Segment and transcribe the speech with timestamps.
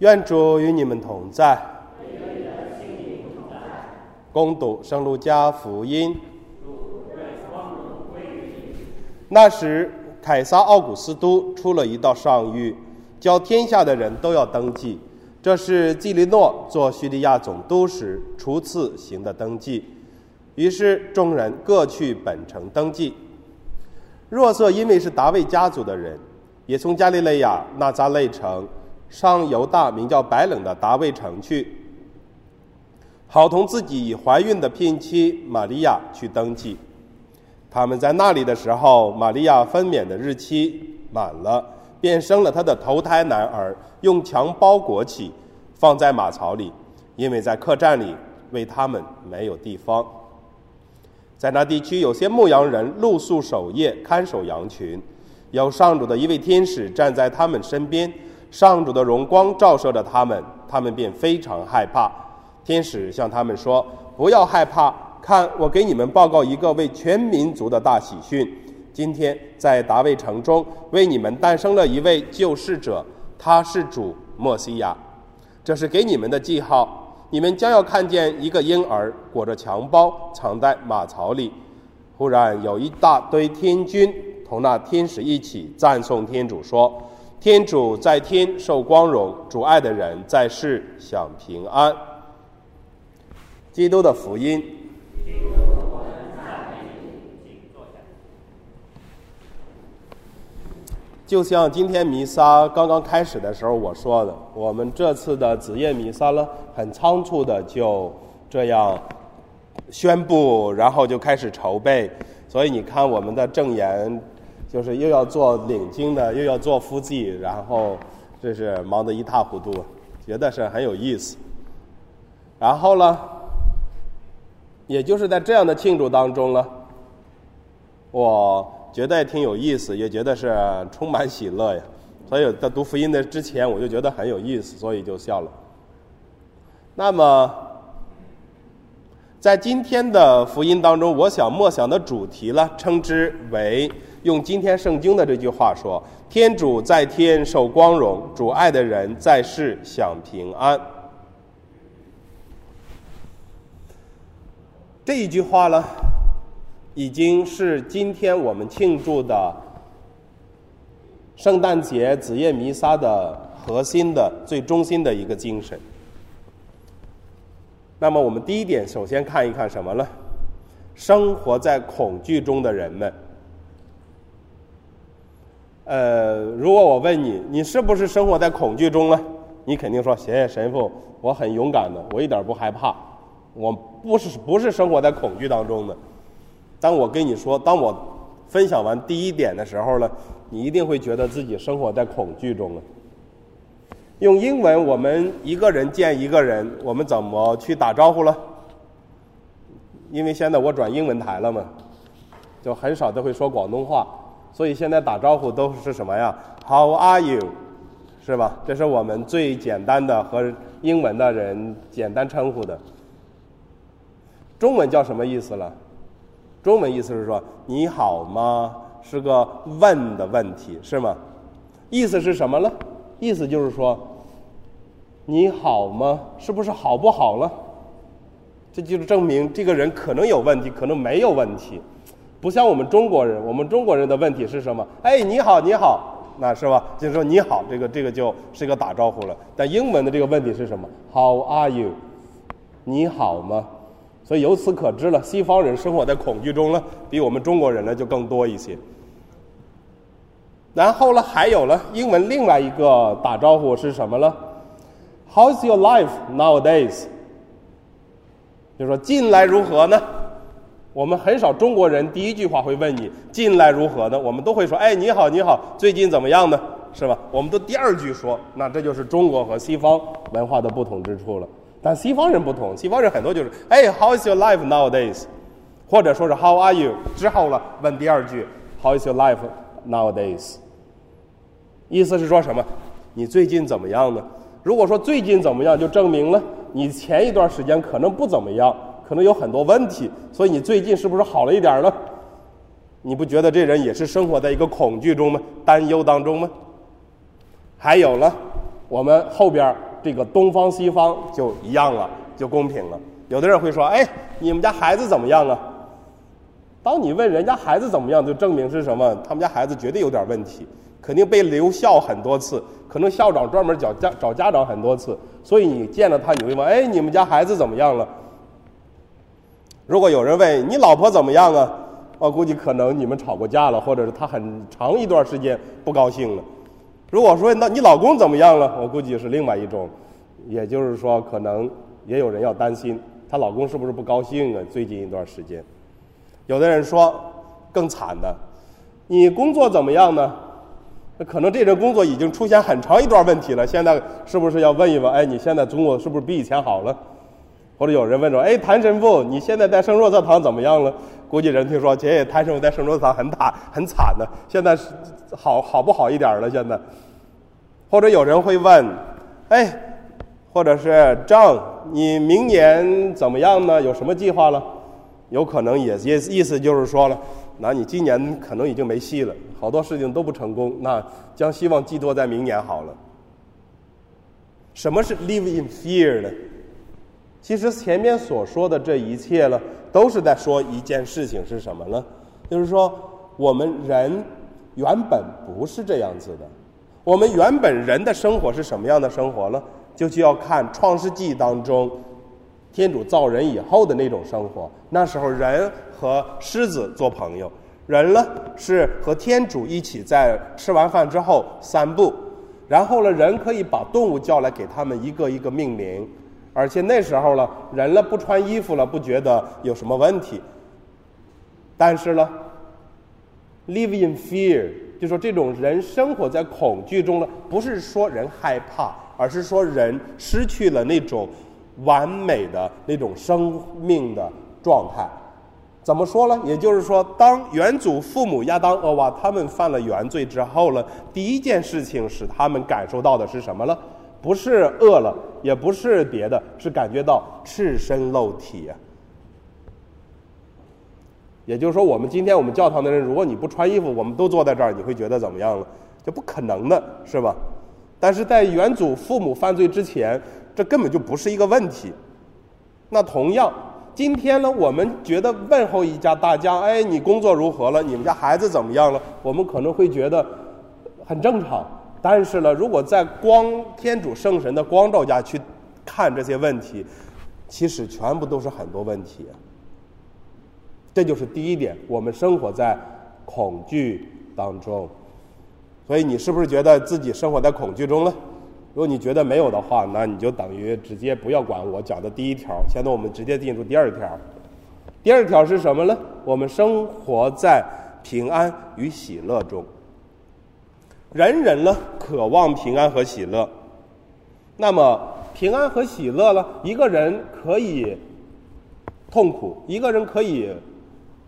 [0.00, 1.58] 愿主与你们同在。
[4.30, 6.14] 恭读圣路加福音。
[9.30, 9.90] 那时，
[10.20, 12.74] 凯撒奥古斯都出了一道上谕，
[13.18, 15.00] 叫天下的人都要登记。
[15.42, 19.82] 这是基利诺做叙利亚总督时初次行的登记。
[20.56, 23.14] 于是众人各去本城登记。
[24.28, 26.18] 若瑟因为是达卫家族的人，
[26.66, 28.68] 也从加利肋亚纳扎勒城。
[29.08, 31.76] 上犹大名叫白冷的达卫城去，
[33.26, 36.76] 好同自己已怀孕的聘妻玛利亚去登记。
[37.70, 41.64] 他们在那里的时候，玛利亚分娩的日期满了，
[42.00, 45.32] 便生了她的头胎男儿，用襁褓裹起，
[45.74, 46.72] 放在马槽里，
[47.16, 48.14] 因为在客栈里
[48.50, 50.04] 为他们没有地方。
[51.36, 55.00] 在那地区，有些牧羊人露宿守夜，看守羊群，
[55.50, 58.10] 有上主的一位天使站在他们身边。
[58.50, 62.10] 上主的荣光照射着他们，他们便非常害怕。
[62.64, 68.50] 天使向他们说：“不要害怕，看，我给你们报告一个为全民族的大喜讯。
[68.92, 73.04] 今天在达味城中为你们诞生了一位救世者，
[73.38, 74.96] 他是主莫西亚。
[75.62, 77.02] 这是给你们的记号。
[77.30, 81.52] 你们将要看见一个婴儿裹着襁褓，藏在马槽里。”
[82.18, 84.10] 忽然有一大堆天军
[84.48, 87.02] 同那天使一起赞颂天主说。
[87.38, 91.94] 天主在天受光荣，主爱的人在世享平安。
[93.70, 94.62] 基督的福音。
[101.26, 108.12] 就像今天弥撒刚刚开始的时候我说的，我们这次的子夜弥撒呢，很仓促的就
[108.48, 108.98] 这样
[109.90, 112.10] 宣布，然后就开始筹备，
[112.48, 114.20] 所以你看我们的证言。
[114.68, 117.96] 就是又要做领经的，又要做辅祭，然后
[118.42, 119.72] 这是忙得一塌糊涂，
[120.26, 121.36] 觉得是很有意思。
[122.58, 123.18] 然后呢，
[124.86, 126.66] 也就是在这样的庆祝当中呢，
[128.10, 130.52] 我觉得也挺有意思，也觉得是
[130.90, 131.82] 充满喜乐呀。
[132.28, 135.50] 所以在读福音的之前，我就觉得很有意思，所以就笑了。
[136.96, 137.54] 那么，
[139.38, 143.88] 在今天的福音当中，我想默想的主题呢，称之为。
[144.26, 150.80] 用今天圣经的这句话说：“天主在天受光荣，主爱的人在世享平安。”
[155.06, 155.84] 这一句话呢，
[156.94, 159.54] 已经是今天我们庆祝的
[161.36, 163.32] 圣诞节子夜弥撒的
[163.64, 165.78] 核心的最中心的一个精神。
[168.00, 170.04] 那么，我们第一点，首先看一看什么呢？
[170.96, 173.14] 生活在恐惧中的人们。
[175.86, 179.20] 呃，如果我问你，你是不是生活在恐惧中呢？
[179.64, 182.92] 你肯定说，谢谢神父，我很勇敢的，我一点不害怕，
[183.54, 185.96] 我不是不是生活在恐惧当中的。
[186.80, 187.96] 当我跟你说，当我
[188.48, 190.10] 分享完第一点的时候呢，
[190.50, 192.82] 你一定会觉得自己生活在恐惧中了。
[194.18, 198.36] 用英文，我们一个人见一个人，我们怎么去打招呼了？
[200.10, 201.64] 因为现在我转英文台了嘛，
[202.60, 204.04] 就很少都会说广东话。
[204.56, 206.34] 所以现在打招呼都是什么呀
[206.66, 207.38] ？How are you？
[208.24, 208.56] 是吧？
[208.64, 210.50] 这是我们最简单的和
[210.80, 212.78] 英文的人简单称呼的。
[214.58, 215.70] 中文叫什么意思了？
[216.62, 218.74] 中文意思是说你好吗？
[219.02, 219.46] 是个
[219.78, 221.14] 问的问题，是吗？
[221.90, 222.72] 意思是什么呢？
[223.20, 223.98] 意思就是说
[225.26, 226.18] 你好吗？
[226.38, 227.52] 是不是好不好了？
[228.72, 231.82] 这就是证明这个人可能有问题，可能没有问题。
[232.40, 234.86] 不像我们中国人，我们中国人的问题是什么？
[235.02, 236.84] 哎，你好，你好，那是吧？
[236.98, 239.36] 就是说你好，这个这个就是一个打招呼了。
[239.56, 241.90] 但英文的这个问题是什么？How are you？
[242.84, 243.66] 你好吗？
[244.22, 248.76] 所以由此可知了，西方人生活在恐惧中呢，比我们中国人呢就更多一些。
[250.74, 254.34] 然后呢，还有了英文另外一个打招呼是什么呢
[255.32, 257.04] ？How's your life nowadays？
[258.78, 259.98] 就说近来如何呢？
[260.96, 264.18] 我们很少中国人第一句话会问你近来如何呢？
[264.18, 266.58] 我们都会说，哎，你好，你好，最近怎么样呢？
[266.94, 267.18] 是吧？
[267.30, 270.00] 我们都第二句说，那这就是中国和西方
[270.32, 271.46] 文化的不同之处了。
[271.82, 275.24] 但西方人不同，西方人很多就是，哎，How is your life nowadays？
[275.86, 276.92] 或者说是 How are you？
[277.14, 278.46] 之后了问第二句
[278.82, 279.36] ，How is your life
[279.86, 280.56] nowadays？
[281.90, 282.64] 意思是说什么？
[283.12, 284.24] 你最近怎么样呢？
[284.62, 288.74] 如果说最近怎么样，就证明了你前一段时间可能不怎么样。
[289.08, 291.92] 可能有很多问题，所以你最近是不是好了一点呢？
[293.02, 295.40] 你不觉得这人也是生活在一个恐惧中吗？
[295.64, 296.50] 担忧当中吗？
[297.78, 298.32] 还有呢，
[298.88, 299.72] 我们后边
[300.02, 302.98] 这个东方西方就一样了，就公平了。
[303.28, 304.04] 有的人会说：“哎，
[304.40, 305.58] 你们家孩子怎么样啊？”
[306.82, 309.14] 当你问人家孩子怎么样，就证明是什么？
[309.26, 310.66] 他们家孩子绝对有点问题，
[311.00, 315.16] 肯定被留校很多次，可能校长专门找家找家长很多次。
[315.44, 318.08] 所以你见了他，你会问：“哎，你们家孩子怎么样了？”
[319.86, 321.72] 如果有人问你老婆怎么样啊？
[322.18, 326.42] 我估计可能你们吵过架了，或者是她很长一段时间不高兴了。
[327.10, 328.76] 如果说那你老公怎么样了？
[328.80, 329.88] 我估计是另外一种，
[330.48, 331.70] 也就是说，可能
[332.06, 332.98] 也有人要担心
[333.30, 334.62] 她老公是不是不高兴啊？
[334.70, 335.62] 最近一段时间。
[336.46, 337.14] 有的人说
[337.70, 338.34] 更惨的，
[339.06, 340.34] 你工作怎么样呢？
[341.18, 345.12] 那可能这个工作已经出现很长一段问题了，现在是不是要问一问？
[345.12, 346.96] 哎，你现在工作是不是比以前好了？
[347.78, 350.92] 或者有人问说，哎，谭神父，你现在在圣若瑟堂怎么样了？
[351.28, 354.84] 估计人听说，姐，谭神父在圣若瑟堂很惨很惨的，现在是
[355.36, 356.50] 好好不好一点了？
[356.50, 356.78] 现在，
[357.90, 358.86] 或者有人会问，
[359.48, 359.98] 哎，
[360.52, 361.60] 或者是张，
[361.92, 363.82] 你明年怎么样呢？
[363.82, 364.62] 有什么计划了？
[365.30, 367.18] 有可能也也意思就是说了，
[367.58, 372.94] 那你今年可能已经没戏了，好多事情都不成功，那将希望寄托在明年好了。
[374.72, 376.30] 什么是 live in fear 呢？
[377.46, 379.60] 其实前面所说的这一切呢，
[379.92, 382.04] 都是在说一件事情是什么呢？
[382.50, 382.92] 就是说
[383.36, 384.20] 我们人
[384.74, 386.48] 原本不是这样子的，
[387.04, 389.62] 我们原本人的生活是什么样的生活呢？
[389.94, 391.88] 就需要看创世纪当中。
[392.72, 397.50] 天主造人以后的那种生活，那时候人和狮子做朋友，
[397.86, 398.26] 人呢
[398.56, 402.12] 是和天主一起在吃完饭之后散步，
[402.66, 406.06] 然后呢人可以把动物叫来给他们一个一个命名，
[406.56, 410.40] 而且那时候呢人了不穿衣服了，不觉得有什么问题，
[411.76, 412.26] 但是呢
[413.68, 421.28] ，live in fear，就说这种人生活在恐惧中呢，不是说人害怕，而是说人失去了那种。
[421.84, 424.32] 完美的那种生命的
[424.62, 425.06] 状态，
[425.82, 426.40] 怎么说呢？
[426.42, 430.82] 也就是说，当远祖父母亚当、厄娃他们犯了原罪之后呢，
[431.12, 433.76] 第一件事情使他们感受到的是什么呢？
[434.26, 438.68] 不是饿了，也不是别的，是感觉到赤身露体。
[441.44, 445.66] 也就是说，我们今天我们教堂的人，如果你不穿衣服，我们都坐在这儿，你会觉得怎么样呢？
[446.04, 447.36] 就不可能的，是吧？
[448.00, 450.20] 但是在远祖父母犯罪之前。
[450.56, 451.92] 这根本就不是一个问题。
[452.88, 453.52] 那同样，
[453.94, 457.80] 今天呢，我们觉得问候一下大家，哎，你工作如何了？
[457.80, 459.00] 你们家孩子怎么样了？
[459.22, 460.26] 我们可能会觉得
[461.04, 461.64] 很正常。
[462.08, 463.44] 但是呢，如果在光
[463.76, 465.40] 天主圣神的光照下去
[465.84, 466.86] 看这些问题，
[467.48, 469.26] 其实全部都是很多问题。
[470.94, 472.78] 这就是第一点，我们生活在
[473.24, 474.88] 恐惧当中。
[475.84, 478.14] 所以，你是不是觉得自己生活在恐惧中了？
[478.72, 482.64] 如果你觉得没有的话，那你就等于直接不要管我讲的第一条。
[482.68, 484.08] 现在我们直接进入第二条。
[485.02, 485.98] 第二条是什么呢？
[486.24, 487.64] 我们生活在
[488.04, 489.64] 平安与喜乐中。
[491.16, 493.48] 人人呢渴望平安和喜乐。
[494.58, 495.00] 那么
[495.32, 496.44] 平安和喜乐呢？
[496.62, 497.96] 一个人可以
[499.10, 500.54] 痛苦，一个人可以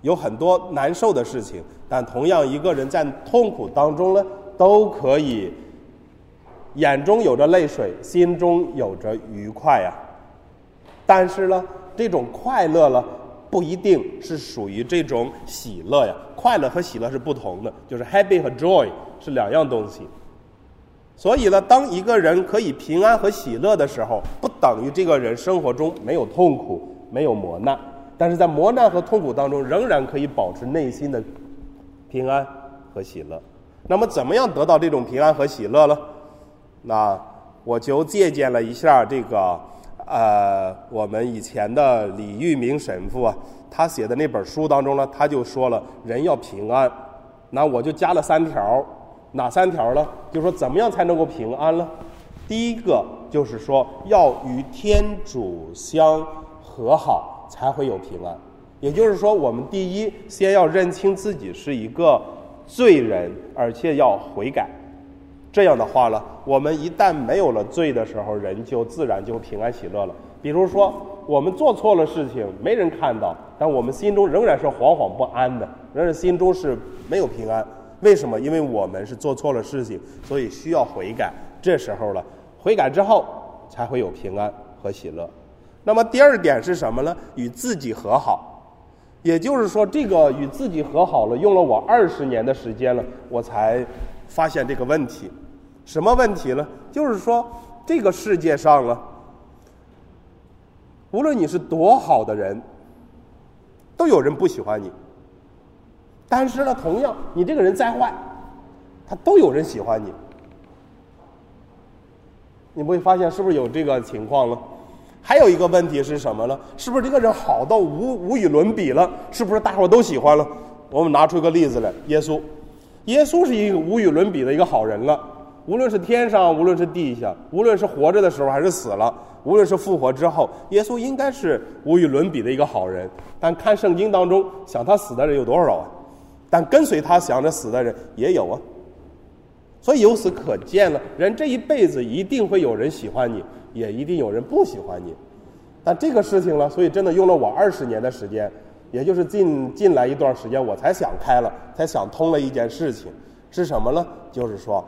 [0.02, 4.22] 有很多难受的事情，但同样一个人在痛苦当中呢，
[4.58, 5.50] 都可以。
[6.74, 9.90] 眼中有着泪水，心中有着愉快呀。
[11.06, 11.64] 但是呢，
[11.96, 13.02] 这种快乐呢，
[13.50, 16.14] 不一定是属于这种喜乐呀。
[16.36, 18.88] 快乐和喜乐是不同的，就是 happy 和 joy
[19.20, 20.02] 是两样东西。
[21.16, 27.76] 所以呢，当一个人可以平安和喜乐的时候，不等于这个人生活中没有痛苦、没有磨难。
[28.16, 31.22] 但是在磨难和痛苦当中，仍然可以保持内心的
[32.08, 32.46] 平安
[32.94, 33.40] 和喜乐。
[33.88, 35.98] 那么，怎么样得到这种平安和喜乐呢？
[36.82, 37.20] 那
[37.64, 39.58] 我就借鉴了一下这个，
[40.08, 43.36] 呃，我们以前的李玉明神父啊，
[43.70, 46.90] 他写的那本书当中呢，他就说了人要平安，
[47.50, 48.84] 那我就加了三条，
[49.32, 50.06] 哪三条呢？
[50.32, 51.86] 就说怎么样才能够平安呢？
[52.48, 56.26] 第一个就是说要与天主相
[56.62, 58.34] 和好，才会有平安。
[58.80, 62.22] 也就是说，我们第一先要认清自己是一个
[62.64, 64.70] 罪人，而且要悔改。
[65.50, 70.14] 这样的话呢，我们一旦没有了罪的时候，人就自然就平安喜乐了。
[70.42, 70.94] 比如说，
[71.26, 76.78] 我们做错了事情，没人看到，但我们心中仍然是惶惶不安的，仍然心中是
[77.08, 77.66] 没有平安。
[78.02, 78.38] 为什么？
[78.38, 81.32] 因为我们是做错了事情，所以需要悔改。
[81.60, 82.22] 这时候了，
[82.62, 83.24] 悔改之后
[83.68, 85.28] 才会有平安和喜乐。
[85.82, 87.16] 那么第二点是什么呢？
[87.34, 88.54] 与自己和好。
[89.22, 93.84] 也就是说，这个与自己和好了，用了我二十年的时间了，我才。
[94.28, 95.30] 发现这个问题，
[95.84, 96.66] 什么问题呢？
[96.92, 97.50] 就是说，
[97.84, 99.00] 这个世界上了，
[101.10, 102.60] 无论你是多好的人，
[103.96, 104.92] 都有人不喜欢你。
[106.28, 108.12] 但是呢，同样你这个人再坏，
[109.06, 110.12] 他都有人喜欢你。
[112.74, 114.58] 你不会发现是不是有这个情况了？
[115.20, 116.58] 还有一个问题是什么呢？
[116.76, 119.10] 是不是这个人好到无无与伦比了？
[119.30, 120.46] 是不是大伙都喜欢了？
[120.90, 122.40] 我们拿出一个例子来，耶稣，
[123.08, 125.18] 耶稣是一个无与伦比的一个好人了。
[125.64, 129.12] 无论是天上，无论是地下，无论是活着的时候还是死了，
[129.44, 133.08] 无论是复活之后，耶稣应该是无与伦比的一个好人。
[133.40, 135.88] 但看圣经当中，想他死的人有多少啊？
[136.50, 138.60] 但跟随他想着死的人也有啊。
[139.80, 145.14] 所以由此可见了，人这一辈子一定会有人喜欢你，也一定有人不喜欢你。
[145.82, 148.50] 但这个事情呢，所以真的用了我二十年的时间，
[148.90, 153.12] 也就是近近来一段时间，我才想开了，才想通了一件事情，
[153.50, 154.06] 是什么呢？
[154.32, 154.84] 就是说。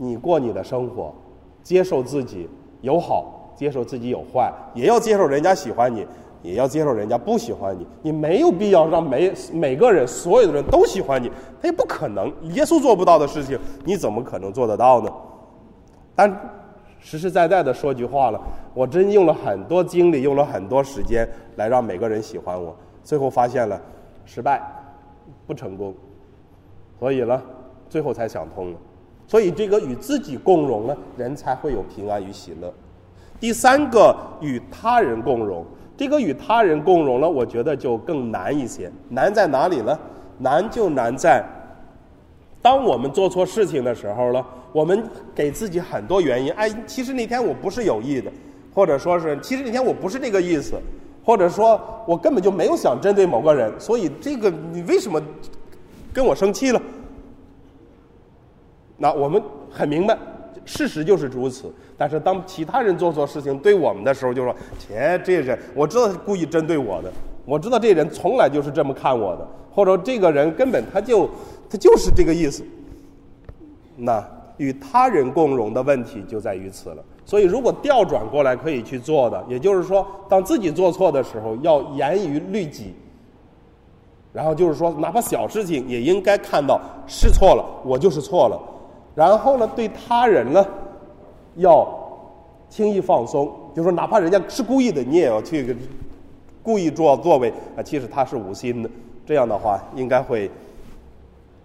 [0.00, 1.12] 你过你的生活，
[1.60, 2.48] 接受自己
[2.82, 6.06] 有好，接受自己有坏，也要接受人家喜欢你，
[6.40, 7.84] 也要接受人家不喜欢你。
[8.00, 11.28] 你没有必要让每每个人、所有的人都喜欢你，
[11.60, 12.32] 他也不可能。
[12.52, 15.10] 耶稣做不到的事情，你怎么可能做得到呢？
[16.14, 16.30] 但
[17.00, 18.40] 实实在在的说句话了，
[18.74, 22.72] 我真用了很多精力，用了很多时间来让每个人喜欢我，
[23.08, 23.80] 最后发现了
[24.26, 24.60] 失败，
[25.46, 25.94] 不成功，
[26.98, 27.42] 所以呢，
[27.88, 28.78] 最后才想通了。
[29.26, 32.70] 所以，这个与自己共荣呢，人才会有平安与喜乐。
[33.40, 35.64] 第三个，与他人共荣，
[35.96, 38.92] 这个与他人共荣呢，我觉得就更难一些。
[39.08, 39.98] 难在哪里呢？
[40.36, 41.42] 难就难在，
[42.60, 45.02] 当我们做错事情的时候呢，我们
[45.34, 46.52] 给自己很多原因。
[46.52, 48.30] 哎，其实那天我不是有意的，
[48.74, 50.76] 或者说是，其实那天我不是这个意思，
[51.28, 53.70] 或者说我根本就没有想针对某个人。
[53.78, 55.22] 所以，这个你为什么
[56.10, 56.80] 跟我生气了？
[58.96, 60.16] 那我们很明白，
[60.64, 61.70] 事实就是如此。
[61.98, 67.12] 但是当其他人做错事情对我们的时候，就说：“切，这人我知道他故意针对我的，
[67.44, 71.28] 我知道这人从来就是这么看我的，或者这个人根本他就
[71.68, 72.64] 他就是这个意思。”
[74.00, 77.04] 那与他人共荣的问题就在于此了。
[77.28, 82.94] 所以，如果调转过来可以去做的，也就是说，当自己做错的时候，要严于律己。
[84.32, 88.58] 然后就是说，哪怕小事情也应该看到是错了，我就是错了。
[89.14, 90.66] 然后呢，对他人呢，
[91.56, 91.86] 要
[92.70, 95.76] 轻易放松，就是说哪怕人家是故意的，你也要去
[96.62, 98.88] 故意做作为啊，其实他是无心的。
[99.26, 100.50] 这样的话，应该会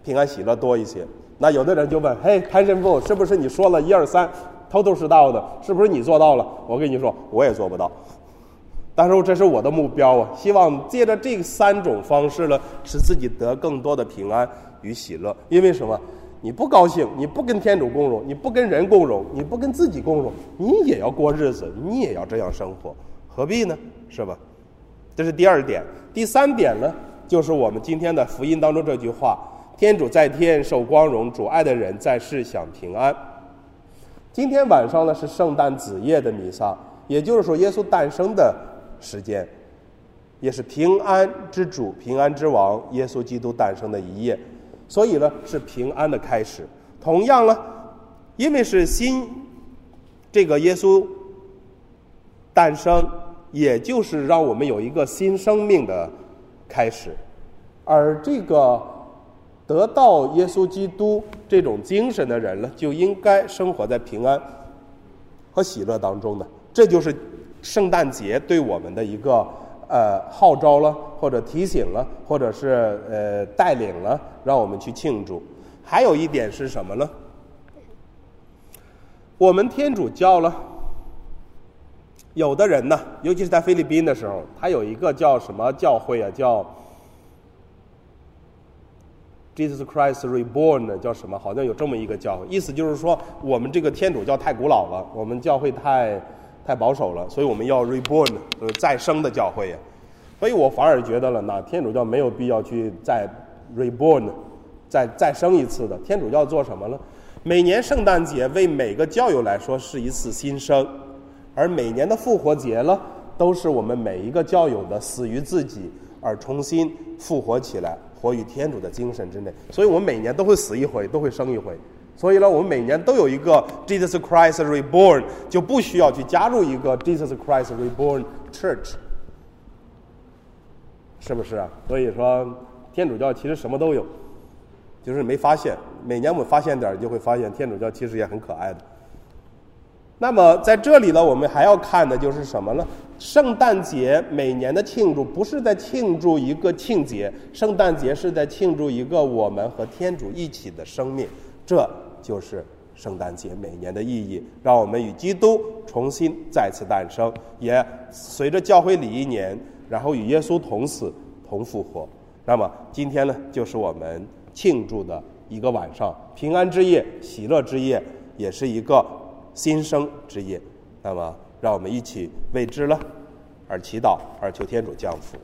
[0.04, 1.08] 平安喜乐多一些。
[1.38, 4.30] 那有的人就问：“嘿，潘神父，是不是你说了一二三，
[4.74, 5.44] 头头是道的？
[5.62, 7.92] 是不是你做到了？”我跟你说，我也做不到。
[8.96, 14.50] 但是这是我的目标啊，希望借着这三种方式呢，使自己得更多的平安
[14.82, 15.36] 与喜乐。
[15.48, 16.00] 因为什么？
[16.42, 22.96] 你不高兴，你不跟天主共荣，你不跟人共荣，你不跟自己共荣，你也要过日子，你也要这样生活，
[23.28, 23.78] 何必呢？
[24.10, 24.36] 是吧？
[25.16, 25.84] 这是第二点。
[26.12, 26.92] 第三点呢，
[27.28, 29.38] 就是我们今天的福音当中这句话
[29.78, 33.16] ：“天主在天受光荣，主爱的人在世享平安。”
[34.34, 36.76] 今天晚上呢是圣诞子夜的弥撒，
[37.08, 38.54] 也就是说耶稣诞生的
[39.00, 39.48] 时间，
[40.40, 44.38] 也是平安之主、平安之王耶稣基督诞生的一夜。
[44.88, 46.68] 所以呢，是平安的开始。
[47.00, 47.56] 同样呢，
[48.36, 49.30] 因为是新
[50.32, 51.06] 这个耶稣
[52.56, 53.08] 诞生，
[53.52, 56.10] 也就是让我们有一个新生命的
[56.68, 57.16] 开始。
[57.86, 58.82] 而这个
[59.66, 64.42] 得到耶稣基督这种精神的人呢，就应该生活在平安
[65.52, 66.46] 和喜乐当中的。
[66.74, 67.16] 这就是
[67.62, 69.46] 圣诞节对我们的一个。
[69.90, 75.44] 呃，号召了，或者提醒了，或者是呃带领了，让我们去庆祝。
[75.84, 77.08] 还有一点是什么呢？
[79.38, 80.56] 我们天主教了，
[82.34, 86.32] 有的人呢，尤其是在菲律宾的时候，他有一个叫什么教会啊？
[86.32, 86.66] 叫
[89.56, 91.38] Jesus Christ Reborn，叫什么？
[91.38, 96.22] 好像有这么一个教会，意思就是说，我们这个天主教太古老了，我们教会太。
[96.66, 98.26] 太保守了，所以我们要 reborn，
[98.58, 99.76] 就是再生的教会。
[100.40, 103.28] 所以我反而觉得了，那天主教没有必要去再
[103.78, 104.30] reborn，
[104.88, 105.98] 再再生一次的。
[106.06, 106.98] 天主教做什么呢？
[107.44, 110.88] 每年圣诞节为每个教友来说是一次新生，
[111.54, 112.98] 而每年的复活节呢，
[113.38, 115.92] 都是我们每一个教友的死于自己
[116.24, 119.54] 而重新复活起来，活于天主的精神之内。
[119.70, 121.78] 所以我们每年都会死一回，都会生一回。
[122.16, 128.94] 所以呢，我们每年都有一个 Jesus Christ Reborn，就不需要去加入一个 Jesus Christ Reborn Church，
[131.20, 131.68] 是不是啊？
[131.88, 132.48] 所以说，
[132.94, 134.06] 天主教其实什么都有，
[135.04, 135.76] 就是没发现。
[136.06, 138.80] 每年我们发现点儿，就会发现天主教其实也很可爱的。
[140.24, 142.88] 那么在这里呢，我们还要看的就是什么呢？
[143.20, 151.28] 圣诞节每年的庆祝不是在庆祝一个庆节，圣诞节是在庆祝一个我们和天主一起的生命，
[151.66, 151.86] 这
[152.22, 152.66] 就是
[152.96, 161.12] 圣诞节每年的意义，让我们与基督重新再次诞生，也随着教会礼一年，然后与耶稣同死
[161.46, 162.08] 同复活。
[162.46, 168.02] 那么今天呢，就是我们庆祝的一个晚上，平安之夜、喜乐之夜，
[168.38, 169.06] 也是一个
[169.54, 170.62] 新生之夜。
[171.02, 173.00] 那么，让我们一起为之了
[173.68, 175.38] 而祈祷，而求天主降福。